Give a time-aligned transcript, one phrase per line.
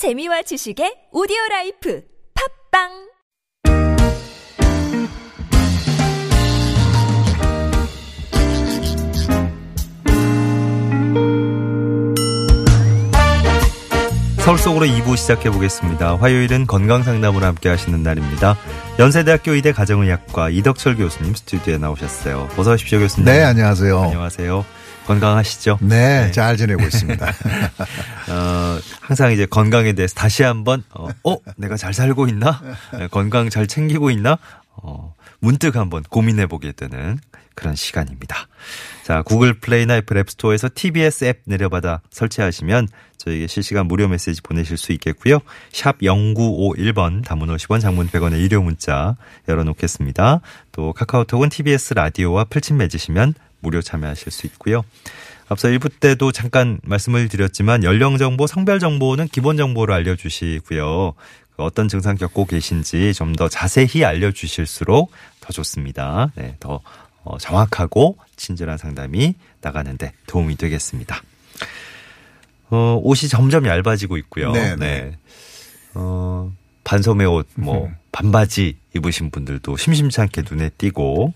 [0.00, 2.00] 재미와 지식의 오디오 라이프
[2.72, 2.88] 팟빵
[14.38, 16.16] 서울 속으로 2부 시작해 보겠습니다.
[16.16, 18.56] 화요일은 건강 상담으로 함께 하시는 날입니다.
[18.98, 22.48] 연세대학교 의대 가정의학과 이덕철 교수님 스튜디오에 나오셨어요.
[22.56, 23.26] 어서 오십시오, 교수님.
[23.26, 24.00] 네, 안녕하세요.
[24.00, 24.64] 안녕하세요.
[25.06, 25.78] 건강하시죠?
[25.82, 27.26] 네, 잘 지내고 있습니다.
[28.30, 32.60] 어, 항상 이제 건강에 대해서 다시 한번 어, 어 내가 잘 살고 있나?
[32.96, 34.38] 네, 건강 잘 챙기고 있나?
[34.82, 37.18] 어, 문득 한번 고민해 보게 되는
[37.54, 38.48] 그런 시간입니다.
[39.04, 44.92] 자, 구글 플레이나 애플 앱스토어에서 TBS 앱 내려받아 설치하시면 저에게 실시간 무료 메시지 보내실 수
[44.92, 45.40] 있겠고요.
[45.72, 49.16] 샵 0951번 단문 50원 장문 100원의 유료 문자
[49.48, 50.40] 열어놓겠습니다.
[50.72, 54.82] 또 카카오톡은 TBS 라디오와 풀친 맺으시면 무료 참여하실 수 있고요.
[55.48, 61.14] 앞서 1부 때도 잠깐 말씀을 드렸지만 연령 정보, 성별 정보는 기본 정보로 알려주시고요.
[61.56, 66.30] 어떤 증상 겪고 계신지 좀 더 자세히 알려주실수록 더 좋습니다.
[66.34, 66.80] 네, 더
[67.22, 71.22] 어, 정확하고 친절한 상담이 나가는데 도움이 되겠습니다.
[72.70, 74.52] 어, 옷이 점점 얇아지고 있고요.
[74.52, 75.18] 네, 네.
[75.94, 76.52] 어,
[76.84, 81.34] 반소매 옷, 뭐, 반바지 입으신 분들도 심심치 않게 눈에 띄고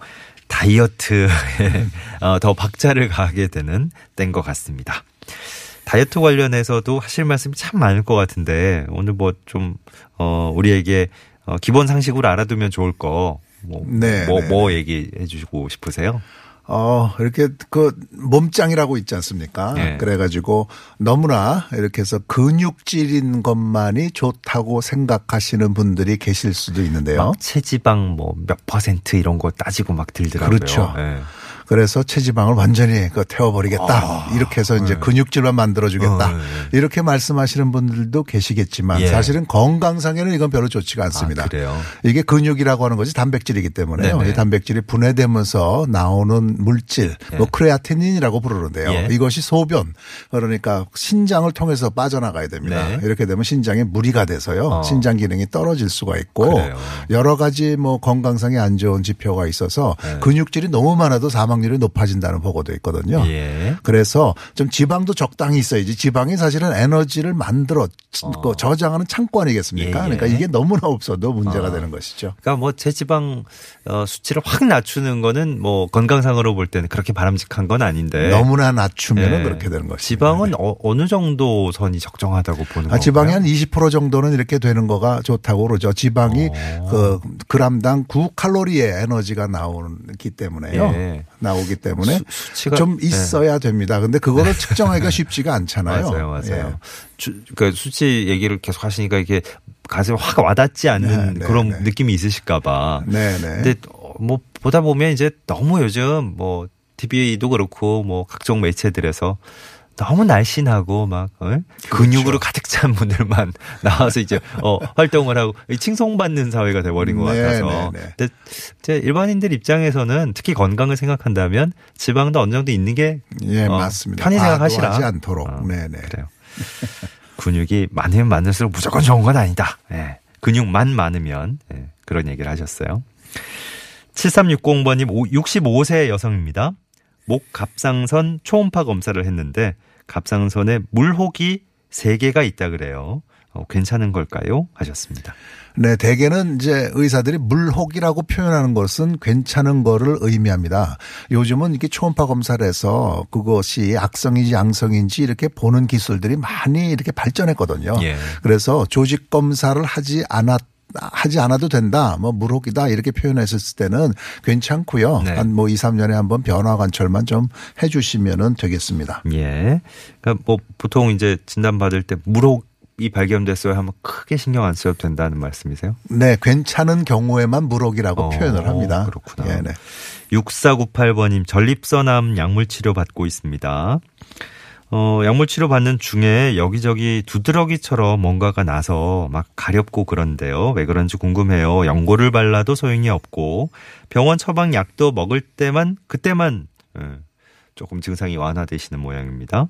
[0.48, 1.28] 다이어트에
[2.20, 5.05] 어, 더 박자를 가하게 되는 때인 것 같습니다.
[5.84, 9.77] 다이어트 관련해서도 하실 말씀이 참 많을 것 같은데 오늘 뭐좀
[10.19, 11.09] 어, 우리에게
[11.45, 16.20] 어, 기본 상식으로 알아두면 좋을 거 뭐, 네, 뭐, 네, 뭐 얘기해 주시고 싶으세요?
[16.67, 19.75] 어, 이렇게 그 몸짱이라고 있지 않습니까?
[19.75, 19.97] 네.
[19.98, 27.25] 그래가지고 너무나 이렇게 해서 근육질인 것만이 좋다고 생각하시는 분들이 계실 수도 있는데요.
[27.27, 30.59] 막 체지방 뭐 몇 퍼센트 이런 거 따지고 막 들더라고요.
[30.59, 30.95] 그렇죠.
[30.98, 31.21] 예.
[31.67, 34.29] 그래서 체지방을 완전히 그 태워버리겠다.
[34.34, 36.15] 이렇게 해서 이제 근육질만 만들어주겠다.
[36.15, 36.34] 아, 네.
[36.34, 36.45] 어, 네.
[36.73, 39.09] 이렇게 말씀하시는 분들도 계시겠지만 예.
[39.09, 41.45] 사실은 건강상에는 이건 별로 좋지가 않습니다.
[41.45, 41.83] 아?
[42.05, 44.19] 이게 근육이라고 하는 것이 단백질이기 때문에요.
[44.19, 44.31] 네네.
[44.31, 48.91] 이 단백질이 분해되면서 나오는 물질, 뭐 크레아티닌이라고 부르는데요.
[48.91, 49.09] 예.
[49.11, 49.94] 이것이 소변
[50.31, 52.88] 그러니까 신장을 통해서 빠져나가야 됩니다.
[52.88, 52.99] 네.
[53.03, 54.67] 이렇게 되면 신장에 무리가 돼서요.
[54.67, 54.83] 어.
[54.83, 56.77] 신장 기능이 떨어질 수가 있고 그래요.
[57.11, 60.19] 여러 가지 뭐 건강상에 안 좋은 지표가 있어서 네.
[60.21, 63.25] 근육질이 너무 많아도 사망 률이 높아진다는 보고도 있거든요.
[63.26, 63.76] 예.
[63.82, 65.97] 그래서 좀 지방도 적당히 있어야지.
[65.97, 67.88] 지방이 사실은 에너지를 만들어
[68.42, 69.91] 그 저장하는 창고 아니겠습니까?
[69.91, 70.16] 예, 예.
[70.16, 71.72] 그러니까 이게 너무나 없어도 문제가 아.
[71.72, 72.34] 되는 것이죠.
[72.41, 73.44] 그러니까 뭐 체지방
[73.86, 79.32] 어, 수치를 확 낮추는 거는 뭐 건강상으로 볼 때는 그렇게 바람직한 건 아닌데 너무나 낮추면
[79.32, 79.36] 예.
[79.36, 80.08] 은 그렇게 되는 것이죠.
[80.08, 83.00] 지방은 어, 어느 정도 선이 적정하다고 보는 아, 건가요?
[83.00, 85.92] 지방이 한 20% 정도는 이렇게 되는 거가 좋다고 그러죠.
[85.92, 86.50] 지방이
[86.81, 86.88] 어.
[86.91, 90.84] 그 그람당 9칼로리의 에너지가 나오기 때문에요.
[90.94, 91.25] 예.
[91.44, 92.19] 나오기 때문에
[92.53, 93.06] 수- 좀 예.
[93.06, 94.00] 있어야 됩니다.
[94.00, 96.10] 근데 그거를 측정하기가 쉽지가 않잖아요.
[96.10, 96.69] 맞아요, 맞아요.
[96.75, 96.75] 예.
[97.16, 99.41] 주, 그 수치 얘기를 계속 하시니까 이게
[99.88, 101.78] 가슴에 확 와닿지 않는 네, 네, 그런 네.
[101.82, 103.05] 느낌이 있으실까봐.
[103.06, 103.41] 네, 네.
[103.62, 106.66] 근데 어, 뭐 보다 보면 이제 너무 요즘 뭐
[106.97, 109.37] TV도 그렇고 뭐 각종 매체들에서
[109.97, 111.59] 너무 날씬하고 막 어?
[111.91, 117.91] 근육으로 가득 찬 분들만 나와서 이제 어 활동을 하고 칭송받는 사회가 돼버린 것 네, 같아서.
[117.93, 118.15] 네, 네.
[118.16, 118.34] 근데
[118.81, 124.25] 이제 일반인들 입장에서는 특히 건강을 생각한다면 지방도 어느 정도 있는 게 예, 어, 맞습니다.
[124.25, 124.82] 편히 생각하시라.
[124.82, 125.49] 과도하지 않도록.
[125.49, 125.99] 어, 네, 네.
[125.99, 126.28] 그래요.
[127.37, 129.78] 근육이 많으면 많을수록 무조건 좋은 건 아니다.
[129.93, 130.19] 예.
[130.41, 131.88] 근육만 많으면 예.
[132.06, 133.03] 그런 얘기를 하셨어요.
[134.15, 136.72] 7360번님 65세 여성입니다.
[137.27, 139.75] 목 갑상선 초음파 검사를 했는데
[140.07, 143.23] 갑상선에 물혹이 3개가 있다 그래요.
[143.55, 144.69] 어, 괜찮은 걸까요?
[144.75, 145.33] 하셨습니다.
[145.77, 150.99] 네, 대개는 이제 의사들이 물혹이라고 표현하는 것은 괜찮은 거를 의미합니다.
[151.31, 157.97] 요즘은 이렇게 초음파 검사를 해서 그것이 악성인지 양성인지 이렇게 보는 기술들이 많이 이렇게 발전했거든요.
[158.03, 158.17] 예.
[158.43, 162.16] 그래서 조직 검사를 하지 않았 하지 않아도 된다.
[162.21, 162.88] 뭐 물혹이다.
[162.88, 164.12] 이렇게 표현했을 때는
[164.44, 165.22] 괜찮고요.
[165.22, 165.32] 네.
[165.32, 167.49] 한뭐 2, 3년에 한번 변화 관찰만 좀
[167.82, 169.22] 해 주시면은 되겠습니다.
[169.32, 169.81] 예.
[170.21, 175.38] 그러니까 뭐 보통 이제 진단 받을 때 물혹이 발견됐어요 하면 크게 신경 안 써도 된다는
[175.38, 175.96] 말씀이세요?
[176.05, 179.05] 네, 괜찮은 경우에만 물혹이라고 어, 표현을 합니다.
[179.06, 179.49] 그렇구나.
[179.50, 179.73] 예, 네.
[180.32, 184.00] 6498번님 전립선암 약물 치료 받고 있습니다.
[184.96, 190.70] 어, 약물 치료 받는 중에 여기저기 두드러기처럼 뭔가가 나서 막 가렵고 그런데요.
[190.70, 191.85] 왜 그런지 궁금해요.
[191.85, 193.70] 연고를 발라도 소용이 없고
[194.08, 196.69] 병원 처방 약도 먹을 때만 그때만
[197.00, 197.02] 예,
[197.75, 199.67] 조금 증상이 완화되시는 모양입니다.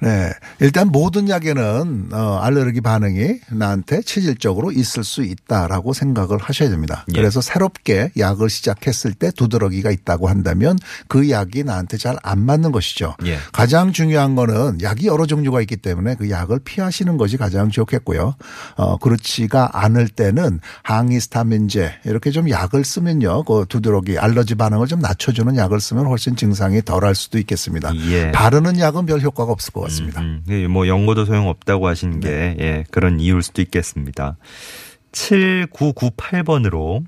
[0.00, 0.30] 네.
[0.60, 7.04] 일단 모든 약에는 어, 알레르기 반응이 나한테 체질적으로 있을 수 있다라고 생각을 하셔야 됩니다.
[7.08, 7.18] 예.
[7.18, 10.78] 그래서 새롭게 약을 시작했을 때 두드러기가 있다고 한다면
[11.08, 13.14] 그 약이 나한테 잘 안 맞는 것이죠.
[13.26, 13.38] 예.
[13.52, 18.34] 가장 중요한 거는 약이 여러 종류가 있기 때문에 그 약을 피하시는 것이 가장 좋겠고요.
[18.76, 23.44] 어, 그렇지가 않을 때는 항히스타민제 이렇게 좀 약을 쓰면요.
[23.44, 27.94] 그 두드러기 알러지 반응을 좀 낮춰주는 약을 쓰면 훨씬 증상이 덜할 수도 있겠습니다.
[28.10, 28.30] 예.
[28.32, 30.20] 바르는 약은 별 효과가 없을 것 같습니다.
[30.20, 34.36] 음, 예, 뭐 연고도 소용없다고 하신 게 예, 그런 이유일 수도 있겠습니다.
[35.12, 37.04] 7998번으로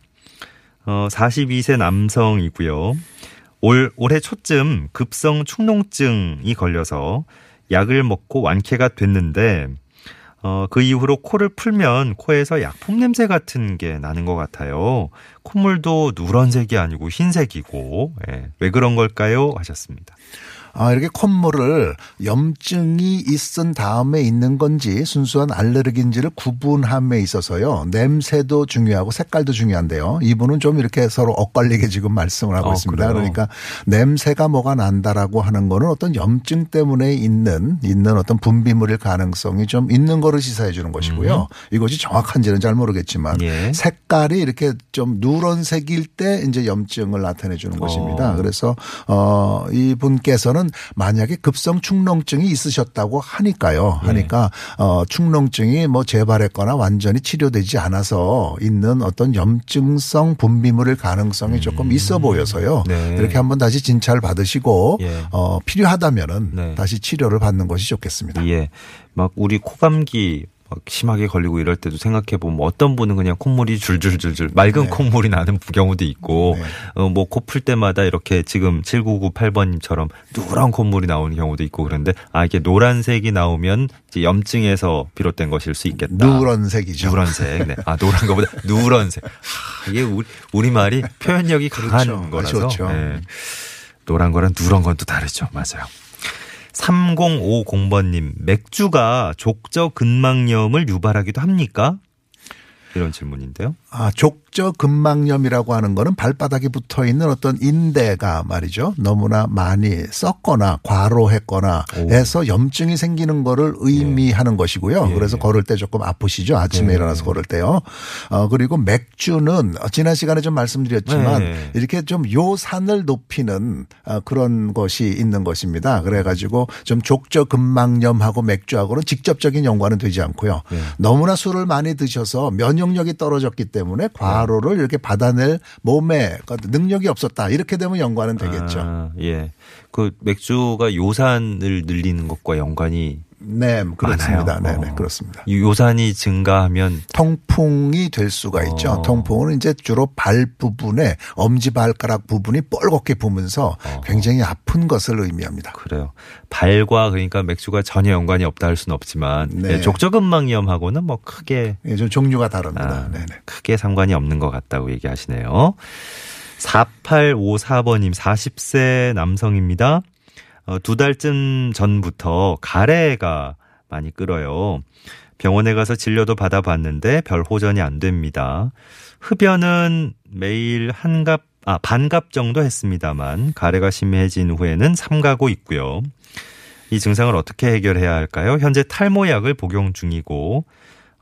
[0.86, 2.96] 어 42세 남성이고요.
[3.62, 7.24] 올 올해 초쯤 급성 축농증이 걸려서
[7.70, 9.68] 약을 먹고 완쾌가 됐는데
[10.42, 15.10] 어, 그 이후로 코를 풀면 코에서 약품 냄새 같은 게 나는 것 같아요.
[15.42, 19.52] 콧물도 누런색이 아니고 흰색이고, 예, 왜 그런 걸까요?
[19.56, 20.16] 하셨습니다.
[20.72, 21.94] 아, 이렇게 콧물을
[22.24, 27.86] 염증이 있은 다음에 있는 건지 순수한 알레르기인지를 구분함에 있어서요.
[27.90, 30.20] 냄새도 중요하고 색깔도 중요한데요.
[30.22, 33.02] 이분은 좀 이렇게 서로 엇갈리게 지금 말씀을 하고 아, 있습니다.
[33.02, 33.14] 그래요?
[33.14, 33.48] 그러니까
[33.86, 40.20] 냄새가 뭐가 난다라고 하는 거는 어떤 염증 때문에 있는 있는 어떤 분비물일 가능성이 좀 있는
[40.20, 41.48] 거를 시사해 주는 것이고요.
[41.70, 43.72] 이것이 정확한지는 잘 모르겠지만 예.
[43.72, 48.32] 색깔이 이렇게 좀 누런색일 때 이제 염증을 나타내 주는 것입니다.
[48.32, 48.36] 어.
[48.36, 48.76] 그래서
[49.06, 50.59] 어 이분께서는
[50.96, 54.00] 만약에 급성 축농증이 있으셨다고 하니까요.
[54.02, 54.06] 예.
[54.06, 62.18] 하니까 어 축농증이 뭐 재발했거나 완전히 치료되지 않아서 있는 어떤 염증성 분비물일 가능성이 조금 있어
[62.18, 62.84] 보여서요.
[62.88, 62.88] 음.
[62.88, 63.16] 네.
[63.18, 65.24] 이렇게 한번 다시 진찰 받으시고 예.
[65.30, 66.74] 어 필요하다면은 네.
[66.74, 68.46] 다시 치료를 받는 것이 좋겠습니다.
[68.48, 68.68] 예.
[69.14, 74.50] 막 우리 코감기 막 심하게 걸리고 이럴 때도 생각해 보면 어떤 분은 그냥 콧물이 줄줄줄줄
[74.54, 76.64] 맑은 콧물이 나는 경우도 있고 네.
[76.94, 82.44] 어 뭐 코 풀 때마다 이렇게 지금 7998번님처럼 누런 콧물이 나오는 경우도 있고 그런데 아
[82.44, 86.14] 이게 노란색이 나오면 이제 염증에서 비롯된 것일 수 있겠다.
[86.24, 87.10] 누런색이죠.
[87.10, 87.66] 누런색.
[87.66, 87.76] 네.
[87.84, 89.24] 아, 노란 거보다 누런색.
[89.24, 92.30] 하, 이게 우리, 우리 말이 표현력이 강한 그렇죠.
[92.30, 92.52] 거라서.
[92.58, 92.88] 그렇죠.
[92.92, 93.20] 네.
[94.06, 95.46] 노란 거랑 누런 건 또 다르죠.
[95.52, 95.86] 맞아요.
[96.80, 101.98] 3050번님, 맥주가 족저 근막염을 유발하기도 합니까?
[102.94, 103.74] 이런 질문인데요.
[103.90, 108.94] 아, 족저 근막염이라고 하는 거는 발바닥에 붙어 있는 어떤 인대가 말이죠.
[108.96, 112.10] 너무나 많이 썩거나 과로했거나 오.
[112.10, 115.08] 해서 염증이 생기는 거를 의미하는 것이고요.
[115.10, 115.14] 예.
[115.14, 116.56] 그래서 걸을 때 조금 아프시죠.
[116.56, 116.94] 아침에 네.
[116.94, 117.80] 일어나서 걸을 때요.
[118.28, 121.70] 어, 그리고 맥주는 지난 시간에 좀 말씀드렸지만 네.
[121.74, 126.02] 이렇게 좀 요산을 높이는 어, 그런 것이 있는 것입니다.
[126.02, 130.62] 그래 가지고 좀 족저 근막염하고 맥주하고는 직접적인 연관은 되지 않고요.
[130.70, 130.78] 네.
[130.98, 137.48] 너무나 술을 많이 드셔서 면역 력이 떨어졌기 때문에 과로를 이렇게 받아낼 몸에 그 능력이 없었다.
[137.48, 138.80] 이렇게 되면 연관은 되겠죠.
[138.80, 139.52] 아, 예.
[139.90, 144.60] 그 맥주가 요산을 늘리는 것과 연관이 네, 그렇습니다.
[144.60, 144.94] 네, 네, 어.
[144.94, 145.42] 그렇습니다.
[145.46, 148.90] 이 요산이 증가하면 통풍이 될 수가 있죠.
[148.90, 149.02] 어.
[149.02, 154.00] 통풍은 이제 주로 발 부분에 엄지 발가락 부분이 뻘겋게 부면서 어.
[154.04, 155.72] 굉장히 아픈 것을 의미합니다.
[155.72, 156.12] 그래요.
[156.50, 159.74] 발과 그러니까 맥주가 전혀 연관이 없다 할 수는 없지만 네.
[159.74, 163.06] 예, 족저근막염하고는 뭐 크게 예, 좀 종류가 다릅니다.
[163.06, 163.36] 아, 네, 네.
[163.46, 165.74] 크게 상관이 없는 것 같다고 얘기하시네요.
[166.58, 170.02] 4854번님 40세 남성입니다.
[170.70, 173.56] 어, 두 달쯤 전부터 가래가
[173.88, 174.84] 많이 끓어요.
[175.36, 178.70] 병원에 가서 진료도 받아봤는데 별 호전이 안 됩니다.
[179.18, 186.02] 흡연은 매일 한갑, 아, 반갑 정도 했습니다만 가래가 심해진 후에는 삼가고 있고요.
[186.90, 188.58] 이 증상을 어떻게 해결해야 할까요?
[188.60, 190.66] 현재 탈모약을 복용 중이고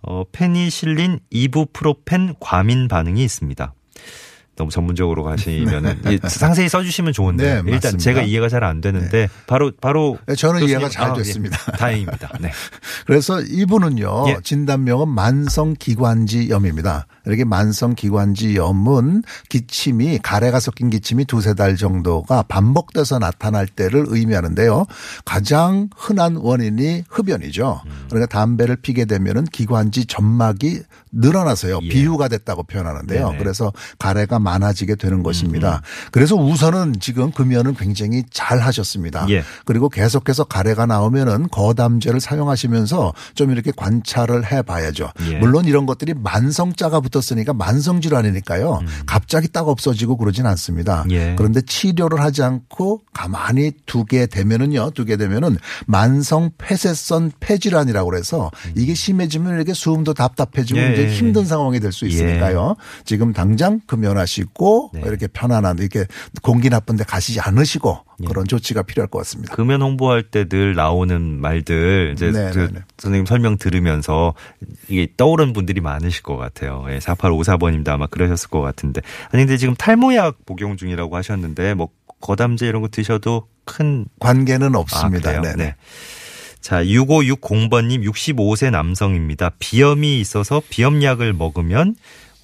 [0.02, 3.72] 어, 페니실린 이부프로펜 과민 반응이 있습니다.
[4.58, 7.98] 너무 전문적으로 가시면은 예, 상세히 써주시면 좋은데 네, 일단 맞습니다.
[7.98, 11.18] 제가 이해가 잘 안 되는데 바로 바로 네, 저는 교수님, 이해가 잘 아, 예.
[11.18, 11.56] 됐습니다.
[11.78, 12.32] 다행입니다.
[12.40, 12.50] 네.
[13.06, 14.36] 그래서 이분은요 예.
[14.42, 17.06] 진단명은 만성기관지염입니다.
[17.26, 24.86] 이렇게 만성기관지염은 기침이 가래가 섞인 기침이 두세 달 정도가 반복돼서 나타날 때를 의미하는데요.
[25.24, 27.82] 가장 흔한 원인이 흡연이죠.
[27.86, 28.06] 음.
[28.10, 30.80] 그러니까 담배를 피게 되면은 기관지 점막이
[31.12, 31.88] 늘어나서요 예.
[31.88, 33.24] 비유가 됐다고 표현하는데요.
[33.26, 33.36] 네네.
[33.36, 35.82] 음, 그래서 가래가 많아지게 되는 것입니다.
[36.12, 39.26] 그래서 우선은 지금 금연은 굉장히 잘 하셨습니다.
[39.30, 39.42] 예.
[39.64, 45.10] 그리고 계속해서 가래가 나오면은 거담제를 사용하시면서 좀 이렇게 관찰을 해 봐야죠.
[45.30, 45.38] 예.
[45.38, 48.80] 물론 이런 것들이 만성자가 붙었으니까 만성 질환이니까요.
[49.06, 51.02] 갑자기 딱 없어지고 그러진 않습니다.
[51.04, 51.10] 음.
[51.12, 51.34] 예.
[51.36, 54.90] 그런데 치료를 하지 않고 가만히 두게 되면은요.
[54.94, 60.84] 두게 되면은 만성 폐쇄성 폐질환이라고 그래서 이게 심해지면 이렇게 숨도 답답해지고 음.
[60.84, 61.12] 예, 이제 예.
[61.12, 62.76] 힘든 상황이 될 수 있으니까요.
[63.04, 65.02] 지금 당장 금연하시 고 가시고 네.
[65.04, 66.06] 이렇게 편안한 이렇게
[66.42, 68.26] 공기 나쁜데 가시지 않으시고 예.
[68.26, 69.54] 그런 조치가 필요할 것 같습니다.
[69.54, 72.80] 금연 홍보할 때 늘 나오는 말들 이제 네, 그 네, 네.
[72.96, 74.34] 선생님 설명 들으면서
[74.88, 76.86] 이게 떠오르는 분들이 많으실 것 같아요.
[76.88, 79.00] 예, 4854번님도 아마 그러셨을 것 같은데.
[79.30, 81.88] 아니 근데 지금 탈모약 복용 중이라고 하셨는데 뭐
[82.20, 85.40] 거담제 이런 거 드셔도 큰 관계는 아, 없습니다.
[85.40, 85.56] 네네.
[85.56, 85.74] 네.
[86.60, 89.52] 자, 6560번님 65세 남성입니다.
[89.58, 91.94] 비염이 있어서 비염약을 먹으면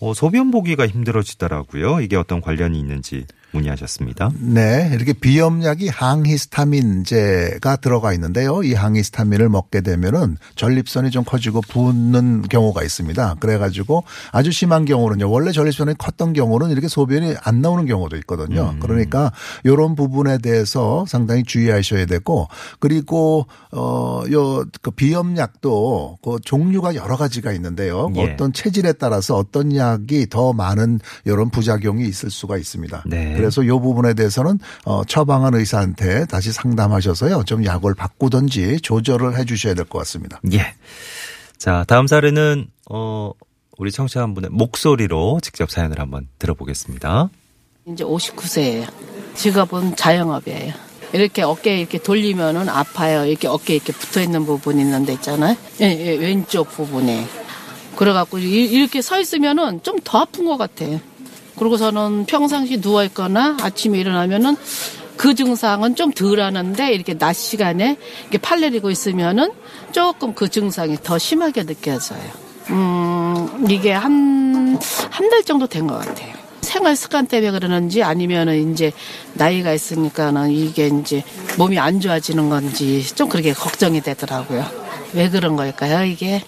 [0.01, 2.01] 어, 소변 보기가 힘들어지더라고요.
[2.01, 4.31] 이게 어떤 관련이 있는지 문의하셨습니다.
[4.41, 8.63] 네, 이렇게 비염약이 항히스타민제가 들어가 있는데요.
[8.63, 13.37] 이 항히스타민을 먹게 되면은 전립선이 좀 커지고 붓는 경우가 있습니다.
[13.41, 15.31] 그래가지고 아주 심한 경우는요.
[15.31, 18.75] 원래 전립선이 컸던 경우는 이렇게 소변이 안 나오는 경우도 있거든요.
[18.81, 19.33] 그러니까
[19.63, 22.49] 이런 부분에 대해서 상당히 주의하셔야 되고
[22.81, 28.11] 그리고 어요 그 비염약도 그 종류가 여러 가지가 있는데요.
[28.17, 28.33] 예.
[28.33, 33.05] 어떤 체질에 따라서 어떤 약이 더 많은 이런 부작용이 있을 수가 있습니다.
[33.07, 33.35] 네.
[33.45, 37.45] 그래서 이 부분에 대해서는 어, 처방한 의사한테 다시 상담하셔서요.
[37.45, 40.41] 좀 약을 바꾸든지 조절을 해 주셔야 될 것 같습니다.
[40.53, 40.75] 예.
[41.59, 43.31] 자, 다음 사례는 어
[43.79, 47.29] 우리 청취자 한 분의 목소리로 직접 사연을 한번 들어보겠습니다.
[47.89, 48.87] 이제 59세예요.
[49.35, 50.73] 직업은 자영업이에요.
[51.13, 53.25] 이렇게 어깨 이렇게 돌리면은 아파요.
[53.27, 55.57] 이렇게 어깨 이렇게 붙어 있는 부분 있는데 있잖아요.
[55.81, 57.27] 예, 예, 왼쪽 부분에.
[57.97, 60.99] 그래갖고 이- 이렇게 서 있으면은 좀 더 아픈 것 같아요.
[61.59, 64.57] 그러고서는 평상시 누워 있거나 아침에 일어나면은
[65.17, 69.51] 그 증상은 좀 덜 하는데 이렇게 낮 시간에 이렇게 팔 내리고 있으면은
[69.93, 72.21] 조금 그 증상이 더 심하게 느껴져요.
[72.71, 74.79] 음, 이게 한,
[75.11, 76.33] 한 달 정도 된 것 같아요.
[76.61, 78.91] 생활 습관 때문에 그러는지 아니면은 이제
[79.35, 81.23] 나이가 있으니까는 이게 이제
[81.59, 84.65] 몸이 안 좋아지는 건지 좀 그렇게 걱정이 되더라고요.
[85.13, 86.43] 왜 그런 걸까요, 이게?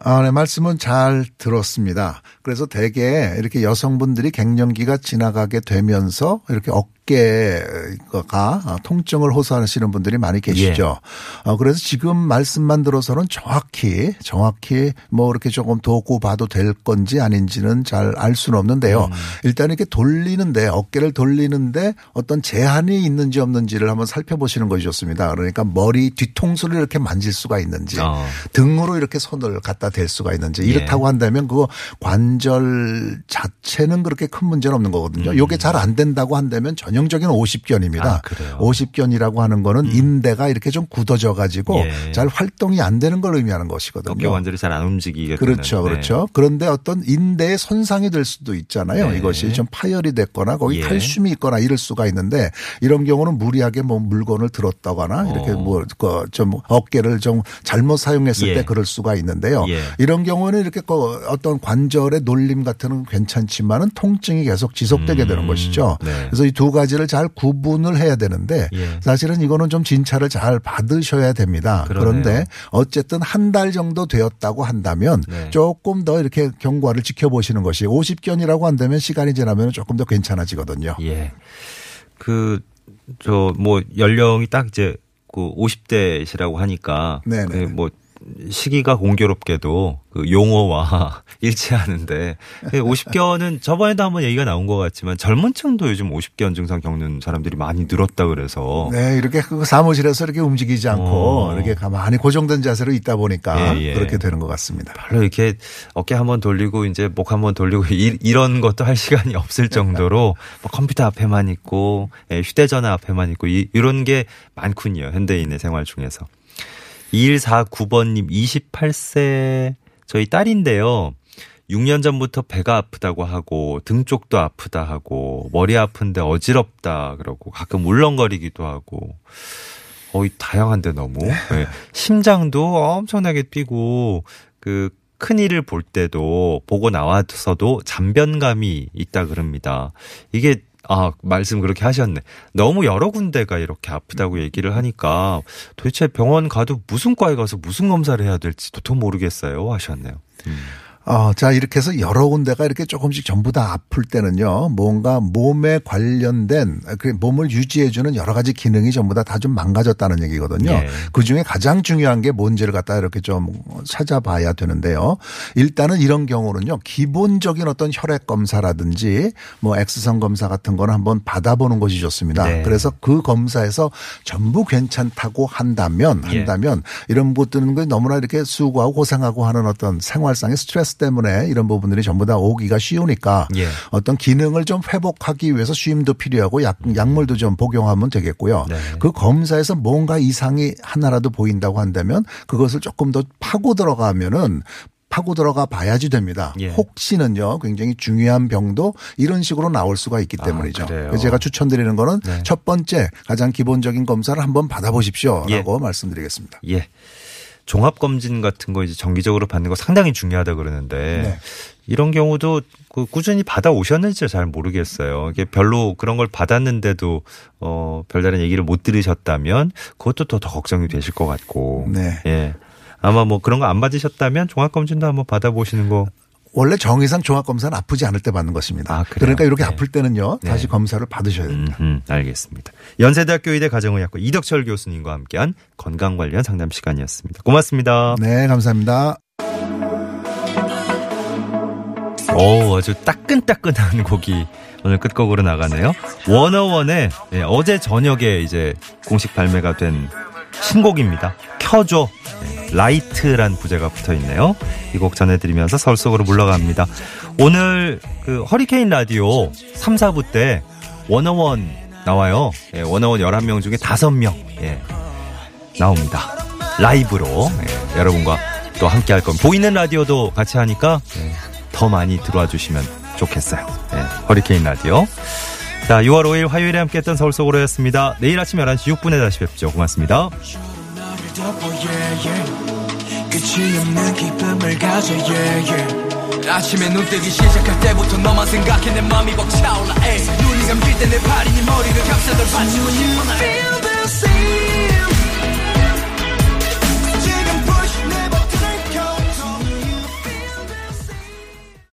[0.00, 2.22] 아, 네, 말씀은 잘 들었습니다.
[2.42, 10.98] 그래서 대개 이렇게 여성분들이 갱년기가 지나가게 되면서 이렇게 어 깨가 통증을 호소하시는 분들이 많이 계시죠.
[11.44, 17.84] 어, 그래서 지금 말씀만 들어서는 정확히, 정확히 뭐 이렇게 조금 도고 봐도 될 건지 아닌지는
[17.84, 19.08] 잘 알 수는 없는데요.
[19.44, 25.30] 일단 이렇게 돌리는데, 어깨를 돌리는데 어떤 제한이 있는지 없는지를 한번 살펴보시는 것이 좋습니다.
[25.34, 28.24] 그러니까 머리 뒤통수를 이렇게 만질 수가 있는지, 어.
[28.52, 31.68] 등으로 이렇게 손을 갖다 댈 수가 있는지 이렇다고 한다면 그거
[32.00, 35.36] 관절 자체는 그렇게 큰 문제는 없는 거거든요.
[35.36, 38.04] 요게 잘 안 된다고 한다면 전 형적인 50견입니다.
[38.04, 38.58] 아, 그래요?
[38.60, 42.12] 50견이라고 하는 거는 인대가 이렇게 좀 굳어져 가지고 예.
[42.12, 44.12] 잘 활동이 안 되는 걸 의미하는 것이거든요.
[44.12, 45.90] 어깨 관절이 잘 안 움직이게 그렇죠, 되는, 네.
[45.90, 46.28] 그렇죠.
[46.34, 49.10] 그런데 어떤 인대에 손상이 될 수도 있잖아요.
[49.10, 49.16] 네.
[49.18, 50.82] 이것이 좀 파열이 됐거나 거기 예.
[50.82, 52.50] 칼슘이 있거나 이럴 수가 있는데
[52.82, 55.56] 이런 경우는 무리하게 뭐 물건을 들었다거나 이렇게 어.
[55.56, 58.54] 뭐좀 어깨를 좀 잘못 사용했을 예.
[58.54, 59.64] 때 그럴 수가 있는데요.
[59.68, 59.80] 예.
[59.98, 60.94] 이런 경우는 이렇게 그
[61.28, 65.96] 어떤 관절의 놀림 같은 건 괜찮지만은 통증이 계속 지속되게 되는 것이죠.
[66.04, 66.26] 네.
[66.30, 69.00] 그래서 이 두 가지 를 잘 구분을 해야 되는데 예.
[69.00, 71.84] 사실은 이거는 좀 진찰을 잘 받으셔야 됩니다.
[71.88, 72.10] 그러네요.
[72.22, 75.48] 그런데 어쨌든 한 달 정도 되었다고 한다면 네.
[75.50, 80.96] 조금 더 이렇게 경과를 지켜보시는 것이 50견이라고 한다면 시간이 지나면 조금 더 괜찮아지거든요.
[81.00, 81.32] 예.
[82.18, 82.60] 그,
[83.20, 84.96] 저, 뭐, 연령이 딱 이제,
[85.32, 87.22] 그 50대시라고 하니까.
[87.24, 87.46] 네네.
[87.46, 87.90] 그 뭐,
[88.50, 92.36] 시기가 공교롭게도 그 용어와 일치하는데
[92.72, 97.86] 50견은 저번에도 한번 얘기가 나온 것 같지만 젊은 층도 요즘 50견 증상 겪는 사람들이 많이
[97.88, 101.54] 늘었다 그래서 네, 이렇게 그 사무실에서 이렇게 움직이지 않고 어.
[101.54, 103.94] 이렇게 가만히 고정된 자세로 있다 보니까 예, 예.
[103.94, 104.92] 그렇게 되는 것 같습니다.
[104.94, 105.54] 별로 이렇게
[105.94, 110.70] 어깨 한번 돌리고 이제 목 한번 돌리고 이, 이런 것도 할 시간이 없을 정도로 뭐
[110.70, 115.10] 컴퓨터 앞에만 있고 예, 휴대전화 앞에만 있고 이, 이런 게 많군요.
[115.12, 116.26] 현대인의 생활 중에서.
[117.12, 119.74] 2149번님 28세
[120.06, 121.14] 저희 딸인데요.
[121.70, 128.64] 6년 전부터 배가 아프다고 하고 등 쪽도 아프다 하고 머리 아픈데 어지럽다 그러고 가끔 울렁거리기도
[128.64, 129.16] 하고
[130.12, 131.66] 거의 다양한데 너무 예.
[131.92, 134.24] 심장도 엄청나게 뛰고
[134.60, 139.92] 그 큰일을 볼 때도 보고 나와서도 잔변감이 있다 그럽니다.
[140.32, 142.20] 이게 아 말씀 그렇게 하셨네.
[142.54, 145.42] 너무 여러 군데가 이렇게 아프다고 얘기를 하니까
[145.76, 150.14] 도대체 병원 가도 무슨 과에 가서 무슨 검사를 해야 될지 도통 모르겠어요 하셨네요.
[150.46, 150.58] 음.
[151.10, 156.82] 어, 자, 이렇게 해서 여러 군데가 이렇게 조금씩 전부 다 아플 때는요, 뭔가 몸에 관련된,
[156.98, 160.70] 그 몸을 유지해주는 여러 가지 기능이 전부 다 다 좀 망가졌다는 얘기거든요.
[160.70, 160.88] 예.
[161.12, 163.48] 그 중에 가장 중요한 게 뭔지를 갖다 이렇게 좀
[163.86, 165.16] 찾아봐야 되는데요.
[165.54, 172.00] 일단은 이런 경우는요, 기본적인 어떤 혈액 검사라든지 뭐 엑스선 검사 같은 거는 한번 받아보는 것이
[172.00, 172.44] 좋습니다.
[172.44, 172.62] 네.
[172.62, 173.90] 그래서 그 검사에서
[174.24, 176.38] 전부 괜찮다고 한다면, 예.
[176.38, 182.02] 한다면 이런 것들은 그 너무나 이렇게 수고하고 고생하고 하는 어떤 생활상의 스트레스 때문에 이런 부분들이
[182.02, 183.68] 전부 다 오기가 쉬우니까 예.
[183.90, 188.66] 어떤 기능을 좀 회복하기 위해서 쉬임도 필요하고 약, 약물도 좀 복용하면 되겠고요.
[188.68, 188.76] 네.
[188.98, 194.62] 그 검사에서 뭔가 이상이 하나라도 보인다고 한다면 그것을 조금 더 파고 들어가면은
[195.10, 196.54] 파고 들어가 봐야지 됩니다.
[196.60, 196.68] 예.
[196.68, 200.86] 혹시는요 굉장히 중요한 병도 이런 식으로 나올 수가 있기 아, 때문이죠.
[200.86, 202.42] 그래서 제가 추천드리는 거는 네.
[202.42, 205.82] 첫 번째 가장 기본적인 검사를 한번 받아보십시오라고 예.
[205.82, 206.60] 말씀드리겠습니다.
[206.68, 206.88] 예.
[207.68, 211.38] 종합 검진 같은 거 이제 정기적으로 받는 거 상당히 중요하다 그러는데 네.
[211.86, 215.28] 이런 경우도 그 꾸준히 받아 오셨는지 잘 모르겠어요.
[215.30, 217.22] 이게 별로 그런 걸 받았는데도
[217.60, 221.88] 어 별다른 얘기를 못 들으셨다면 그것도 더, 더 걱정이 되실 것 같고.
[221.92, 222.18] 네.
[222.26, 222.54] 예.
[223.00, 226.06] 아마 뭐 그런 거 안 받으셨다면 종합 검진도 한번 받아보시는 거.
[226.58, 228.92] 원래 정의상 종합검사는 아프지 않을 때 받는 것입니다.
[228.92, 229.04] 아?
[229.08, 229.68] 그러니까 이렇게 네.
[229.68, 230.50] 아플 때는요 네.
[230.50, 231.76] 다시 검사를 받으셔야 됩니다.
[231.78, 232.72] 음, 알겠습니다.
[232.98, 237.44] 연세대학교 의대 가정의학과 이덕철 교수님과 함께한 건강 관련 상담 시간이었습니다.
[237.44, 238.16] 고맙습니다.
[238.20, 239.18] 네, 감사합니다.
[242.34, 244.44] 오, 아주 따끈따끈한 곡이
[244.82, 245.92] 오늘 끝곡으로 나가네요.
[246.26, 248.74] 워너원의 예, 어제 저녁에 이제
[249.06, 250.08] 공식 발매가 된
[250.62, 251.34] 신곡입니다.
[251.58, 252.08] 켜줘.
[252.44, 254.54] 예, 라이트란 부제가 붙어 있네요.
[254.94, 256.86] 이 곡 전해드리면서 서울 속으로 물러갑니다.
[257.38, 260.62] 오늘 그 허리케인 라디오 3, 4부 때
[261.08, 261.68] 워너원
[262.04, 262.50] 나와요.
[262.74, 264.34] 예, 워너원 11명 중에 5명.
[264.62, 264.80] 예,
[265.78, 266.34] 나옵니다.
[266.78, 267.50] 라이브로
[267.94, 268.38] 예, 여러분과
[268.78, 269.46] 또 함께 할 겁니다.
[269.46, 271.32] 보이는 라디오도 같이 하니까 예,
[271.72, 272.82] 더 많이 들어와 주시면
[273.16, 273.66] 좋겠어요.
[273.94, 273.98] 예,
[274.28, 275.06] 허리케인 라디오.
[275.88, 278.16] 자, 6월 5일 화요일에 함께했던 서울 속으로였습니다.
[278.20, 279.70] 내일 아침 11시 6분에 다시 뵙죠.
[279.72, 280.28] 고맙습니다.
[280.94, 283.30] 나를 덮어 yeah, yeah.
[283.30, 286.50] 끝이 없는 기쁨을 가져 yeah, yeah.
[286.50, 290.18] 아침에 눈 뜨기 시작할 때부터 너만 생각해 내 맘이 벅차올라 에이.
[290.42, 294.67] 눈이 감길 때 내 팔이 네 머리를 감싸 널 반지고 싶어 나